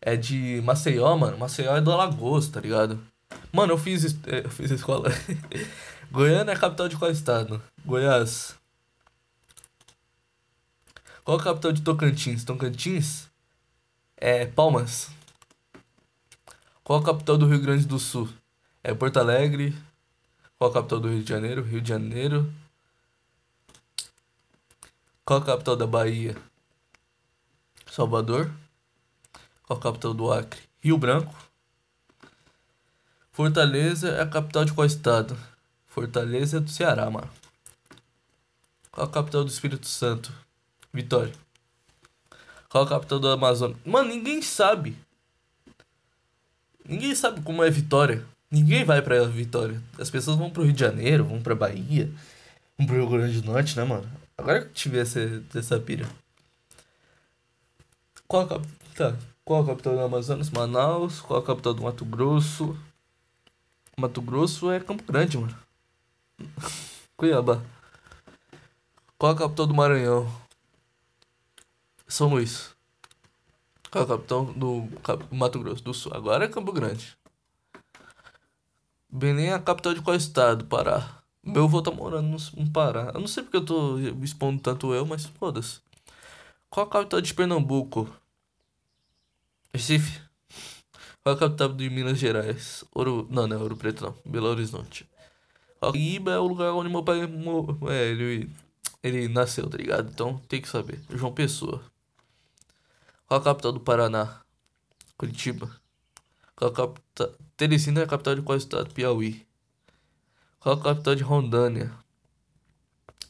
É 0.07 0.17
de 0.17 0.61
Maceió, 0.61 1.17
mano. 1.17 1.39
Maceió 1.39 1.75
é 1.75 1.81
do 1.81 1.91
Alagoas, 1.91 2.47
tá 2.49 2.61
ligado? 2.61 3.03
Mano, 3.51 3.73
eu 3.73 3.79
fiz, 3.79 4.05
eu 4.27 4.51
fiz 4.51 4.71
escola. 4.71 5.09
Goiânia 6.13 6.53
é 6.53 6.55
a 6.55 6.59
capital 6.59 6.91
de 6.91 6.97
qual 6.99 7.11
estado? 7.11 7.63
Goiás. 7.87 8.55
Qual 11.25 11.39
a 11.39 11.43
capital 11.43 11.73
de 11.73 11.81
Tocantins? 11.81 12.45
Tocantins? 12.45 13.31
É 14.19 14.45
Palmas. 14.45 15.09
Qual 16.83 16.99
a 17.01 17.03
capital 17.03 17.39
do 17.39 17.47
Rio 17.47 17.63
Grande 17.63 17.87
do 17.87 17.99
Sul? 17.99 18.29
É 18.83 18.93
Porto 18.93 19.17
Alegre. 19.17 19.75
Qual 20.59 20.71
a 20.71 20.75
capital 20.75 21.01
do 21.01 21.09
Rio 21.09 21.23
de 21.23 21.29
Janeiro? 21.31 21.63
Rio 21.63 21.81
de 21.81 21.89
Janeiro. 21.89 22.53
Qual 25.25 25.41
a 25.41 25.45
capital 25.45 25.77
da 25.77 25.87
Bahia? 25.87 26.37
Salvador. 27.91 28.53
Qual 29.67 29.79
a 29.79 29.83
capital 29.83 30.15
do 30.15 30.33
Acre? 30.33 30.61
Rio 30.81 30.99
Branco. 30.99 31.35
Fortaleza 33.33 34.11
é 34.11 34.21
a 34.21 34.27
capital 34.27 34.65
de 34.65 34.73
qual 34.73 34.87
estado? 34.87 35.37
Fortaleza 35.87 36.59
é 36.59 36.61
do 36.61 36.71
Ceará, 36.71 37.11
mano. 37.11 37.31
Qual 38.91 39.07
a 39.07 39.11
capital 39.11 39.43
do 39.43 39.51
Espírito 39.51 39.87
Santo? 39.87 40.33
Vitória. 40.93 41.33
Qual 42.69 42.85
a 42.85 42.89
capital 42.89 43.19
do 43.19 43.29
Amazonas? 43.29 43.77
Mano, 43.85 44.11
ninguém 44.11 44.43
sabe. 44.43 44.97
Ninguém 46.87 47.15
sabe 47.15 47.41
como 47.41 47.65
é 47.65 47.71
Vitória. 47.71 48.25
Ninguém 48.51 48.85
vai 48.85 49.01
pra 49.01 49.25
Vitória. 49.25 49.83
As 49.99 50.11
pessoas 50.11 50.37
vão 50.37 50.51
pro 50.51 50.63
Rio 50.63 50.73
de 50.73 50.81
Janeiro, 50.81 51.25
vão 51.25 51.43
pra 51.43 51.55
Bahia, 51.55 52.13
vão 52.79 52.87
pro 52.87 52.97
Rio 52.97 53.09
Grande 53.09 53.41
do 53.41 53.51
Norte, 53.51 53.77
né, 53.77 53.85
mano? 53.85 54.09
Agora 54.37 54.61
que 54.61 54.67
eu 54.67 54.73
tive 54.73 54.99
essa, 54.99 55.43
essa 55.55 55.81
pira. 55.81 56.09
Qual 58.29 58.43
a, 58.43 58.49
cap... 58.49 58.69
tá. 58.95 59.17
Qual 59.45 59.63
a 59.63 59.67
capital 59.67 59.95
do 59.95 60.01
Amazonas? 60.01 60.49
Manaus. 60.49 61.21
Qual 61.21 61.39
a 61.39 61.43
capital 61.45 61.75
do 61.75 61.83
Mato 61.83 62.05
Grosso? 62.05 62.77
Mato 63.99 64.23
Grosso 64.23 64.71
é 64.71 64.81
Campo 64.81 65.05
Grande, 65.05 65.37
mano. 65.37 65.55
Cuiabá. 67.15 67.61
Qual 69.19 69.33
a 69.33 69.37
capital 69.37 69.67
do 69.67 69.75
Maranhão? 69.75 70.27
São 72.09 72.31
Luís. 72.31 72.75
Qual 73.91 74.05
a 74.05 74.07
capital 74.07 74.47
do 74.47 74.89
Mato 75.31 75.59
Grosso 75.59 75.85
do 75.85 75.93
Sul? 75.93 76.13
Agora 76.15 76.47
é 76.47 76.49
Campo 76.49 76.73
Grande. 76.73 77.15
Belém 79.11 79.49
é 79.49 79.53
a 79.53 79.61
capital 79.61 79.93
de 79.93 80.01
qual 80.01 80.17
estado? 80.17 80.65
Pará. 80.65 81.23
Meu 81.43 81.65
avô 81.65 81.83
tá 81.83 81.91
morando 81.91 82.37
no, 82.57 82.71
Pará. 82.71 83.13
Eu 83.15 83.21
não 83.21 83.29
sei 83.29 83.43
porque 83.43 83.59
eu 83.59 83.65
tô 83.65 83.99
expondo 84.23 84.63
tanto 84.63 84.95
eu, 84.95 85.05
mas 85.05 85.27
foda-se. 85.27 85.81
Qual 86.71 86.87
a 86.87 86.89
capital 86.89 87.21
de 87.21 87.35
Pernambuco? 87.35 88.09
Recife. 89.75 90.21
Qual 91.25 91.35
a 91.35 91.39
capital 91.39 91.71
de 91.71 91.91
Minas 91.91 92.17
Gerais? 92.17 92.85
Ouro. 92.95 93.27
Não, 93.29 93.49
não 93.49 93.57
é 93.57 93.59
Ouro 93.59 93.77
Preto, 93.77 94.05
não. 94.05 94.15
Belo 94.25 94.47
Horizonte. 94.47 95.05
Iba 95.93 96.31
é 96.31 96.39
o 96.39 96.47
lugar 96.47 96.73
onde 96.73 96.89
meu 96.89 97.03
pai. 97.03 97.21
É, 97.91 98.07
ele, 98.07 98.49
ele 99.03 99.27
nasceu, 99.27 99.69
tá 99.69 99.77
ligado? 99.77 100.11
Então 100.13 100.39
tem 100.49 100.63
que 100.63 100.69
saber. 100.69 101.01
João 101.11 101.35
Pessoa. 101.35 101.83
Qual 103.27 103.41
a 103.41 103.43
capital 103.43 103.73
do 103.73 103.81
Paraná? 103.81 104.43
Curitiba. 105.19 105.69
Qual 106.55 106.71
a 106.71 106.75
capital. 106.75 107.35
Teresina 107.57 108.01
é 108.01 108.05
a 108.05 108.07
capital 108.07 108.37
de 108.37 108.43
qual 108.43 108.57
estado? 108.57 108.95
Piauí. 108.95 109.45
Qual 110.61 110.77
a 110.77 110.81
capital 110.81 111.17
de 111.17 111.25
Rondônia? 111.25 111.93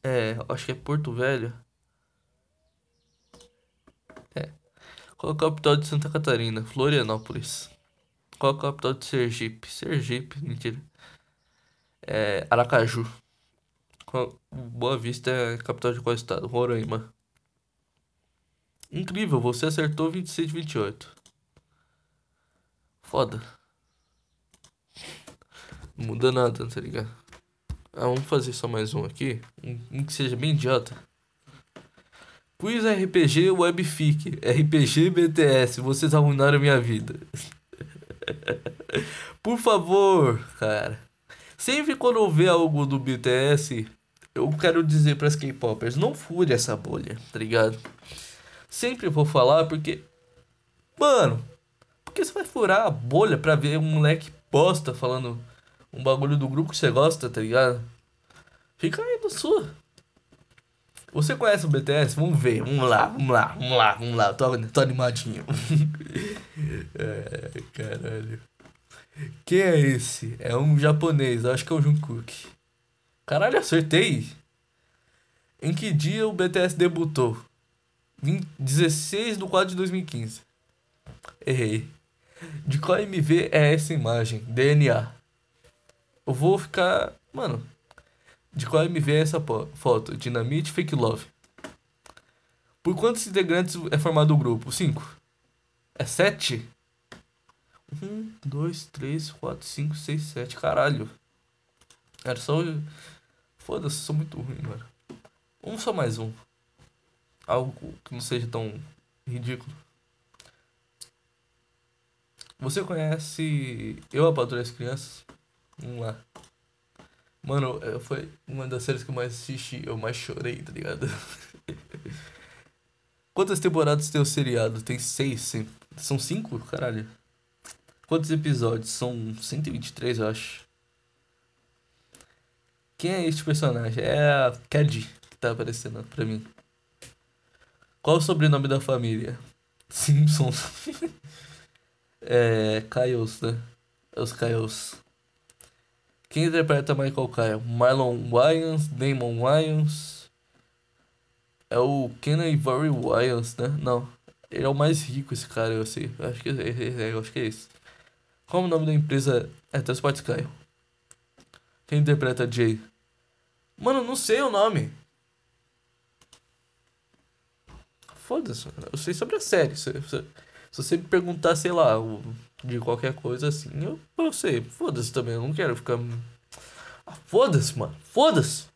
É, 0.02 0.36
acho 0.50 0.66
que 0.66 0.72
é 0.72 0.74
Porto 0.74 1.10
Velho. 1.10 1.54
É. 4.34 4.50
Qual 5.24 5.32
a 5.32 5.36
capital 5.36 5.76
de 5.78 5.86
Santa 5.86 6.10
Catarina? 6.10 6.62
Florianópolis. 6.66 7.70
Qual 8.38 8.52
a 8.52 8.60
capital 8.60 8.92
de 8.92 9.06
Sergipe? 9.06 9.70
Sergipe, 9.70 10.38
mentira. 10.44 10.76
É, 12.06 12.46
Aracaju. 12.50 13.10
Qual... 14.04 14.38
Boa 14.52 14.98
Vista 14.98 15.30
é 15.30 15.54
a 15.54 15.58
capital 15.58 15.94
de 15.94 16.02
qual 16.02 16.14
estado? 16.14 16.46
Roraima. 16.46 17.10
Incrível, 18.92 19.40
você 19.40 19.64
acertou 19.64 20.10
26 20.10 20.48
de 20.48 20.52
28. 20.52 21.16
Foda. 23.00 23.42
Não 25.96 26.08
muda 26.08 26.30
nada, 26.30 26.68
tá 26.68 26.80
ligado? 26.82 27.08
Ah, 27.94 28.00
vamos 28.00 28.24
fazer 28.24 28.52
só 28.52 28.68
mais 28.68 28.92
um 28.92 29.06
aqui. 29.06 29.40
Um, 29.62 29.80
um 29.90 30.04
que 30.04 30.12
seja 30.12 30.36
bem 30.36 30.50
idiota. 30.50 30.94
Quiz 32.64 32.82
RPG 32.82 33.50
Webfic. 33.50 34.38
RPG 34.40 35.10
BTS. 35.10 35.82
Vocês 35.82 36.14
arruinaram 36.14 36.58
minha 36.58 36.80
vida. 36.80 37.14
Por 39.44 39.58
favor, 39.58 40.42
cara. 40.58 40.98
Sempre 41.58 41.94
quando 41.94 42.20
eu 42.20 42.30
ver 42.30 42.48
algo 42.48 42.86
do 42.86 42.98
BTS, 42.98 43.86
eu 44.34 44.48
quero 44.58 44.82
dizer 44.82 45.16
para 45.16 45.28
as 45.28 45.36
K-popers, 45.36 45.94
não 45.96 46.14
fure 46.14 46.54
essa 46.54 46.74
bolha, 46.74 47.18
tá 47.30 47.38
ligado? 47.38 47.78
Sempre 48.70 49.10
vou 49.10 49.26
falar 49.26 49.66
porque 49.66 50.02
mano, 50.98 51.44
porque 52.02 52.24
você 52.24 52.32
vai 52.32 52.46
furar 52.46 52.86
a 52.86 52.90
bolha 52.90 53.36
pra 53.36 53.56
ver 53.56 53.76
um 53.76 53.82
moleque 53.82 54.32
bosta 54.50 54.94
falando 54.94 55.38
um 55.92 56.02
bagulho 56.02 56.38
do 56.38 56.48
grupo 56.48 56.70
que 56.70 56.78
você 56.78 56.90
gosta, 56.90 57.28
tá 57.28 57.42
ligado? 57.42 57.82
Fica 58.78 59.02
aí 59.02 59.20
no 59.22 59.28
sua. 59.28 59.83
Você 61.14 61.36
conhece 61.36 61.64
o 61.64 61.68
BTS? 61.68 62.16
Vamos 62.16 62.36
ver, 62.36 62.60
vamos 62.60 62.90
lá, 62.90 63.06
vamos 63.06 63.30
lá, 63.30 63.46
vamos 63.54 63.78
lá, 63.78 63.94
vamos 63.94 64.16
lá. 64.16 64.34
Tô, 64.34 64.58
tô 64.66 64.80
animadinho. 64.80 65.44
é, 66.98 67.62
caralho. 67.72 68.42
Quem 69.44 69.60
é 69.60 69.78
esse? 69.78 70.34
É 70.40 70.56
um 70.56 70.76
japonês, 70.76 71.44
acho 71.44 71.64
que 71.64 71.72
é 71.72 71.76
o 71.76 71.80
Jungkook. 71.80 72.48
Caralho, 73.24 73.56
acertei. 73.60 74.26
Em 75.62 75.72
que 75.72 75.92
dia 75.92 76.26
o 76.26 76.32
BTS 76.32 76.76
debutou? 76.76 77.38
16 78.58 79.38
de 79.38 79.44
4 79.44 79.68
de 79.68 79.76
2015. 79.76 80.40
Errei. 81.46 81.88
De 82.66 82.78
qual 82.80 82.98
MV 82.98 83.50
é 83.52 83.72
essa 83.72 83.94
imagem? 83.94 84.40
DNA. 84.48 85.12
Eu 86.26 86.34
vou 86.34 86.58
ficar. 86.58 87.12
Mano. 87.32 87.64
De 88.54 88.66
qual 88.66 88.84
MV 88.84 89.12
é 89.12 89.20
essa 89.20 89.42
foto? 89.74 90.16
Dynamite 90.16 90.70
Fake 90.70 90.94
Love. 90.94 91.26
Por 92.82 92.94
quantos 92.94 93.26
integrantes 93.26 93.76
é 93.90 93.98
formado 93.98 94.32
o 94.34 94.36
grupo? 94.36 94.70
5. 94.70 95.02
É 95.94 96.04
7? 96.04 96.68
1, 98.02 98.32
2, 98.44 98.86
3, 98.86 99.30
4, 99.32 99.66
5, 99.66 99.94
6, 99.96 100.22
7. 100.22 100.56
Caralho. 100.56 101.10
Era 102.24 102.38
só. 102.38 102.58
Foda-se, 103.58 103.96
sou 103.96 104.14
muito 104.14 104.40
ruim, 104.40 104.60
mano. 104.62 104.84
Um 105.62 105.78
só 105.78 105.92
mais 105.92 106.18
um. 106.18 106.32
Algo 107.46 107.94
que 108.04 108.12
não 108.12 108.20
seja 108.20 108.46
tão 108.46 108.80
ridículo. 109.26 109.74
Você 112.58 112.82
conhece 112.82 113.98
Eu, 114.12 114.26
a 114.26 114.32
Patrulha 114.32 114.62
das 114.62 114.70
Crianças? 114.70 115.24
Vamos 115.78 116.00
lá. 116.00 116.18
Mano, 117.44 117.78
foi 118.00 118.26
uma 118.48 118.66
das 118.66 118.82
séries 118.82 119.04
que 119.04 119.10
eu 119.10 119.14
mais 119.14 119.34
assisti, 119.34 119.82
eu 119.84 119.98
mais 119.98 120.16
chorei, 120.16 120.62
tá 120.62 120.72
ligado? 120.72 121.06
Quantas 123.34 123.60
temporadas 123.60 124.08
tem 124.08 124.20
o 124.20 124.24
seriado? 124.24 124.80
Tem 124.80 124.98
seis, 124.98 125.42
sim. 125.42 125.68
São 125.96 126.18
cinco? 126.18 126.58
Caralho. 126.60 127.06
Quantos 128.06 128.30
episódios? 128.30 128.90
São 128.90 129.34
123, 129.34 130.20
eu 130.20 130.28
acho. 130.28 130.64
Quem 132.96 133.10
é 133.10 133.26
este 133.26 133.44
personagem? 133.44 134.02
É 134.02 134.22
a 134.22 134.56
Cad 134.70 135.06
que 135.28 135.36
tá 135.36 135.50
aparecendo 135.50 136.02
pra 136.04 136.24
mim. 136.24 136.46
Qual 138.00 138.16
o 138.16 138.22
sobrenome 138.22 138.68
da 138.68 138.80
família? 138.80 139.38
Simpsons. 139.90 140.88
é. 142.22 142.82
Kyles, 142.90 143.42
né? 143.42 143.60
É 144.16 144.22
os 144.22 144.32
Kyles. 144.32 145.03
Quem 146.34 146.46
interpreta 146.46 146.96
Michael 146.96 147.28
Kyle? 147.28 147.60
Marlon 147.64 148.28
Wayans, 148.28 148.88
Damon 148.88 149.38
Wayans. 149.38 150.28
É 151.70 151.78
o 151.78 152.10
Kenan 152.20 152.48
Ivory 152.48 152.88
Wayans, 152.88 153.56
né? 153.56 153.68
Não. 153.80 154.08
Ele 154.50 154.64
é 154.64 154.68
o 154.68 154.74
mais 154.74 155.00
rico, 155.04 155.32
esse 155.32 155.46
cara, 155.46 155.72
eu 155.72 155.86
sei. 155.86 156.10
Acho 156.18 156.42
que 156.42 156.48
é, 156.48 156.52
é, 156.52 157.10
é, 157.10 157.16
acho 157.16 157.30
que 157.30 157.38
é 157.38 157.46
esse. 157.46 157.68
Qual 158.48 158.64
o 158.64 158.66
nome 158.66 158.84
da 158.84 158.92
empresa? 158.92 159.48
É 159.72 159.80
Transporte 159.80 160.16
Sky. 160.16 160.44
Quem 161.86 162.00
interpreta 162.00 162.50
Jay? 162.50 162.80
Mano, 163.80 164.02
não 164.02 164.16
sei 164.16 164.42
o 164.42 164.50
nome. 164.50 164.90
Foda-se, 168.16 168.66
eu 168.90 168.98
sei 168.98 169.14
sobre 169.14 169.36
a 169.36 169.40
série. 169.40 169.76
Se, 169.76 169.92
se, 170.02 170.08
se, 170.08 170.82
você 170.82 170.96
me 170.96 171.04
perguntar, 171.04 171.54
sei 171.54 171.70
lá, 171.70 171.96
de 172.64 172.80
qualquer 172.80 173.14
coisa 173.14 173.48
assim, 173.48 173.70
eu, 173.82 174.00
eu 174.18 174.32
sei. 174.32 174.62
Foda-se 174.62 175.12
também, 175.12 175.34
eu 175.34 175.42
não 175.42 175.52
quero 175.52 175.76
ficar. 175.76 175.98
Ah, 177.06 177.14
foda-se, 177.14 177.78
mano. 177.78 177.94
Foda-se. 178.00 178.66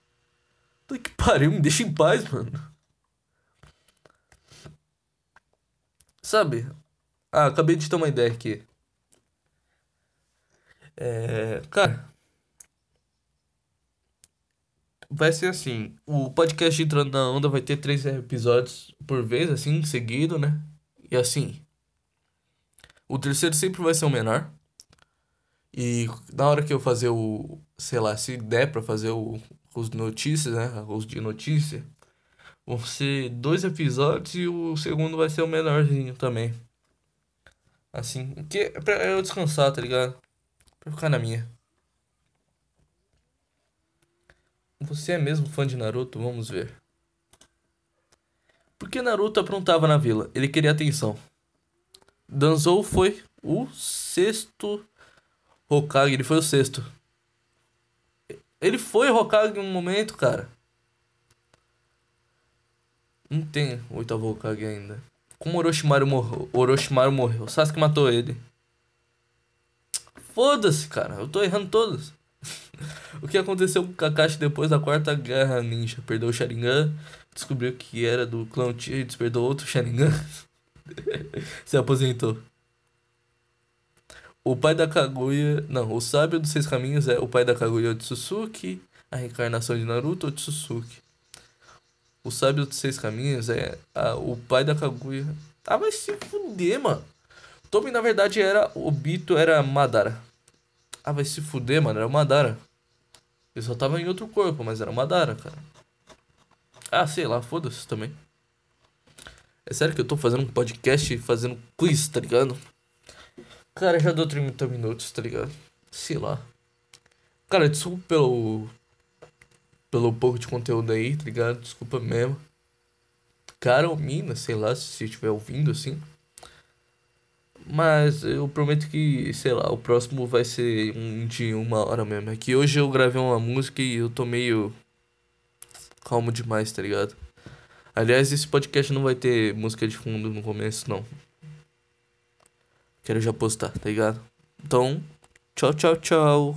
Que 0.89 1.11
pariu, 1.11 1.51
me 1.51 1.61
deixa 1.61 1.83
em 1.83 1.93
paz, 1.93 2.29
mano. 2.31 2.51
Sabe? 6.23 6.67
Ah, 7.33 7.47
acabei 7.47 7.77
de 7.77 7.89
ter 7.89 7.97
uma 7.97 8.09
ideia 8.09 8.31
aqui. 8.33 8.63
É, 10.97 11.63
cara, 11.71 12.09
vai 15.11 15.33
ser 15.33 15.47
assim: 15.47 15.95
o 16.07 16.31
podcast 16.31 16.83
Entrando 16.83 17.13
na 17.13 17.31
Onda 17.31 17.49
vai 17.49 17.61
ter 17.61 17.77
três 17.79 18.05
episódios 18.07 18.95
por 19.07 19.23
vez, 19.25 19.51
assim, 19.51 19.83
seguido, 19.85 20.39
né? 20.39 20.61
E 21.11 21.17
assim, 21.17 21.61
o 23.09 23.19
terceiro 23.19 23.55
sempre 23.55 23.83
vai 23.83 23.95
ser 23.95 24.05
o 24.05 24.11
menor. 24.11 24.53
E 25.73 26.07
na 26.33 26.49
hora 26.49 26.63
que 26.63 26.73
eu 26.73 26.81
fazer 26.81 27.09
o, 27.09 27.61
sei 27.79 28.01
lá, 28.01 28.17
se 28.17 28.37
der 28.37 28.71
pra 28.71 28.83
fazer 28.83 29.11
o, 29.11 29.41
os 29.75 29.91
notícias, 29.91 30.55
né? 30.55 30.85
Os 30.89 31.07
de 31.07 31.21
notícia, 31.21 31.85
vão 32.67 32.79
ser 32.79 33.31
dois 33.31 33.65
episódios 33.65 34.35
e 34.35 34.49
o 34.49 34.77
segundo 34.77 35.17
vai 35.17 35.31
ser 35.31 35.43
o 35.43 35.49
menorzinho 35.49 36.15
também. 36.15 36.55
Assim, 37.93 38.35
que 38.51 38.59
é 38.59 38.71
pra 38.81 39.05
eu 39.07 39.23
descansar, 39.23 39.73
tá 39.73 39.81
ligado? 39.81 40.19
Pra 40.81 40.93
ficar 40.93 41.09
na 41.09 41.19
minha. 41.19 41.51
Você 44.81 45.13
é 45.13 45.19
mesmo 45.19 45.49
fã 45.49 45.67
de 45.67 45.77
Naruto? 45.77 46.21
Vamos 46.21 46.49
ver. 46.49 46.75
Por 48.79 48.89
que 48.89 49.03
Naruto 49.03 49.41
aprontava 49.41 49.89
na 49.89 49.97
vila? 49.97 50.31
Ele 50.35 50.49
queria 50.49 50.71
atenção. 50.71 51.19
Danzou 52.29 52.83
foi 52.83 53.23
o 53.43 53.67
sexto 53.73 54.85
Hokage. 55.69 56.13
Ele 56.13 56.25
foi 56.25 56.39
o 56.39 56.43
sexto. 56.43 56.85
Ele 58.61 58.77
foi 58.77 59.11
Hokage 59.11 59.59
em 59.59 59.61
um 59.61 59.71
momento, 59.71 60.17
cara. 60.17 60.49
Não 63.31 63.43
tem 63.43 63.81
o 63.91 63.99
oitavo 63.99 64.31
Hokage 64.31 64.65
ainda. 64.65 65.03
Como 65.39 65.59
Orochimaru 65.59 66.07
morreu? 66.07 66.49
Orochimaru 66.53 67.13
morreu. 67.13 67.49
Sasuke 67.49 67.79
matou 67.79 68.11
ele. 68.11 68.37
Foda-se, 70.35 70.89
cara. 70.89 71.15
Eu 71.15 71.29
tô 71.29 71.43
errando 71.43 71.69
todos. 71.69 72.13
o 73.23 73.29
que 73.29 73.39
aconteceu 73.39 73.85
com 73.85 73.93
Kakashi 73.93 74.39
depois 74.39 74.71
da 74.71 74.79
quarta 74.79 75.15
guerra 75.15 75.63
ninja? 75.63 76.03
Perdeu 76.07 76.29
o 76.29 76.33
Sharingan, 76.33 76.93
descobriu 77.35 77.75
que 77.75 78.05
era 78.05 78.27
do 78.27 78.47
clã 78.47 78.67
Uchiha 78.67 78.99
e 78.99 79.05
despertou 79.05 79.45
outro 79.45 79.67
Sharingan. 79.67 80.13
Se 81.65 81.77
aposentou. 81.77 82.39
o 84.45 84.57
pai 84.57 84.75
da 84.75 84.89
Kaguya. 84.89 85.65
Não, 85.69 85.93
o 85.93 86.01
sábio 86.01 86.39
dos 86.41 86.51
seis 86.51 86.67
caminhos 86.67 87.09
é 87.09 87.19
o 87.19 87.29
pai 87.29 87.45
da 87.45 87.55
Kaguya 87.55 87.91
Otsutsuki, 87.93 88.81
a 89.11 89.17
reencarnação 89.17 89.77
de 89.77 89.85
Naruto 89.85 90.29
Otsutsuki. 90.29 91.03
O 92.25 92.31
sábio 92.31 92.67
dos 92.67 92.77
seis 92.77 92.99
caminhos 92.99 93.49
é 93.49 93.79
a, 93.95 94.15
o 94.15 94.37
pai 94.37 94.65
da 94.65 94.75
Kaguya. 94.75 95.27
Ah, 95.67 95.77
vai 95.77 95.93
se 95.93 96.17
fuder, 96.17 96.81
mano. 96.81 97.05
Tobi, 97.71 97.91
na 97.91 98.01
verdade, 98.01 98.41
era. 98.41 98.71
O 98.75 98.91
Bito 98.91 99.37
era 99.37 99.63
Madara. 99.63 100.19
Ah, 101.05 101.13
vai 101.13 101.25
se 101.25 101.41
fuder, 101.41 101.81
mano. 101.83 101.99
Era 101.99 102.07
o 102.07 102.11
Madara. 102.11 102.59
Ele 103.55 103.65
só 103.65 103.75
tava 103.75 104.01
em 104.01 104.09
outro 104.09 104.27
corpo, 104.29 104.65
mas 104.65 104.81
era 104.81 104.91
o 104.91 104.95
Madara, 104.95 105.35
cara. 105.35 105.57
Ah, 106.91 107.07
sei 107.07 107.27
lá, 107.27 107.43
foda-se 107.43 107.87
também. 107.87 108.13
É 109.71 109.75
sério 109.75 109.95
que 109.95 110.01
eu 110.01 110.05
tô 110.07 110.17
fazendo 110.17 110.45
um 110.45 110.47
podcast 110.47 111.19
fazendo 111.19 111.59
quiz, 111.77 112.09
tá 112.09 112.21
ligado? 112.21 112.57
Cara, 113.75 114.01
já 114.01 114.13
deu 114.13 114.27
30 114.27 114.67
minutos, 114.67 115.13
tá 115.13 115.21
ligado? 115.21 115.53
Sei 115.91 116.17
lá. 116.17 116.41
Cara, 117.51 117.69
desculpa 117.69 118.03
pelo. 118.09 118.67
Pelo 119.91 120.11
pouco 120.11 120.39
de 120.39 120.49
conteúdo 120.49 120.91
aí, 120.91 121.15
tá 121.15 121.25
ligado? 121.25 121.61
Desculpa 121.61 122.01
mesmo. 122.01 122.41
Cara 123.61 123.91
ou 123.91 123.97
mina, 123.97 124.35
sei 124.35 124.55
lá, 124.55 124.75
se 124.75 125.05
estiver 125.05 125.29
ouvindo 125.29 125.71
assim. 125.71 126.01
Mas 127.67 128.25
eu 128.25 128.49
prometo 128.49 128.89
que, 128.89 129.35
sei 129.35 129.53
lá, 129.53 129.71
o 129.71 129.77
próximo 129.77 130.27
vai 130.27 130.47
ser 130.47 130.97
um 130.97 131.27
de 131.27 131.53
uma 131.53 131.87
hora 131.87 132.07
mesmo. 132.07 132.31
É 132.31 132.37
que 132.37 132.57
hoje 132.57 132.81
eu 132.81 132.89
gravei 132.89 133.21
uma 133.21 133.39
música 133.39 133.83
e 133.83 133.97
eu 133.97 134.09
tô 134.09 134.25
meio 134.25 134.75
calmo 136.03 136.33
demais, 136.33 136.73
tá 136.73 136.81
ligado? 136.81 137.15
Aliás, 137.99 138.31
esse 138.31 138.47
podcast 138.47 138.93
não 138.93 139.03
vai 139.03 139.17
ter 139.17 139.53
música 139.55 139.89
de 139.89 139.97
fundo 139.97 140.31
no 140.31 140.41
começo, 140.41 140.89
não. 140.89 141.05
Quero 143.03 143.21
já 143.21 143.33
postar, 143.33 143.71
tá 143.71 143.89
ligado? 143.89 144.21
Então, 144.65 145.03
tchau, 145.57 145.75
tchau, 145.75 145.97
tchau. 145.97 146.57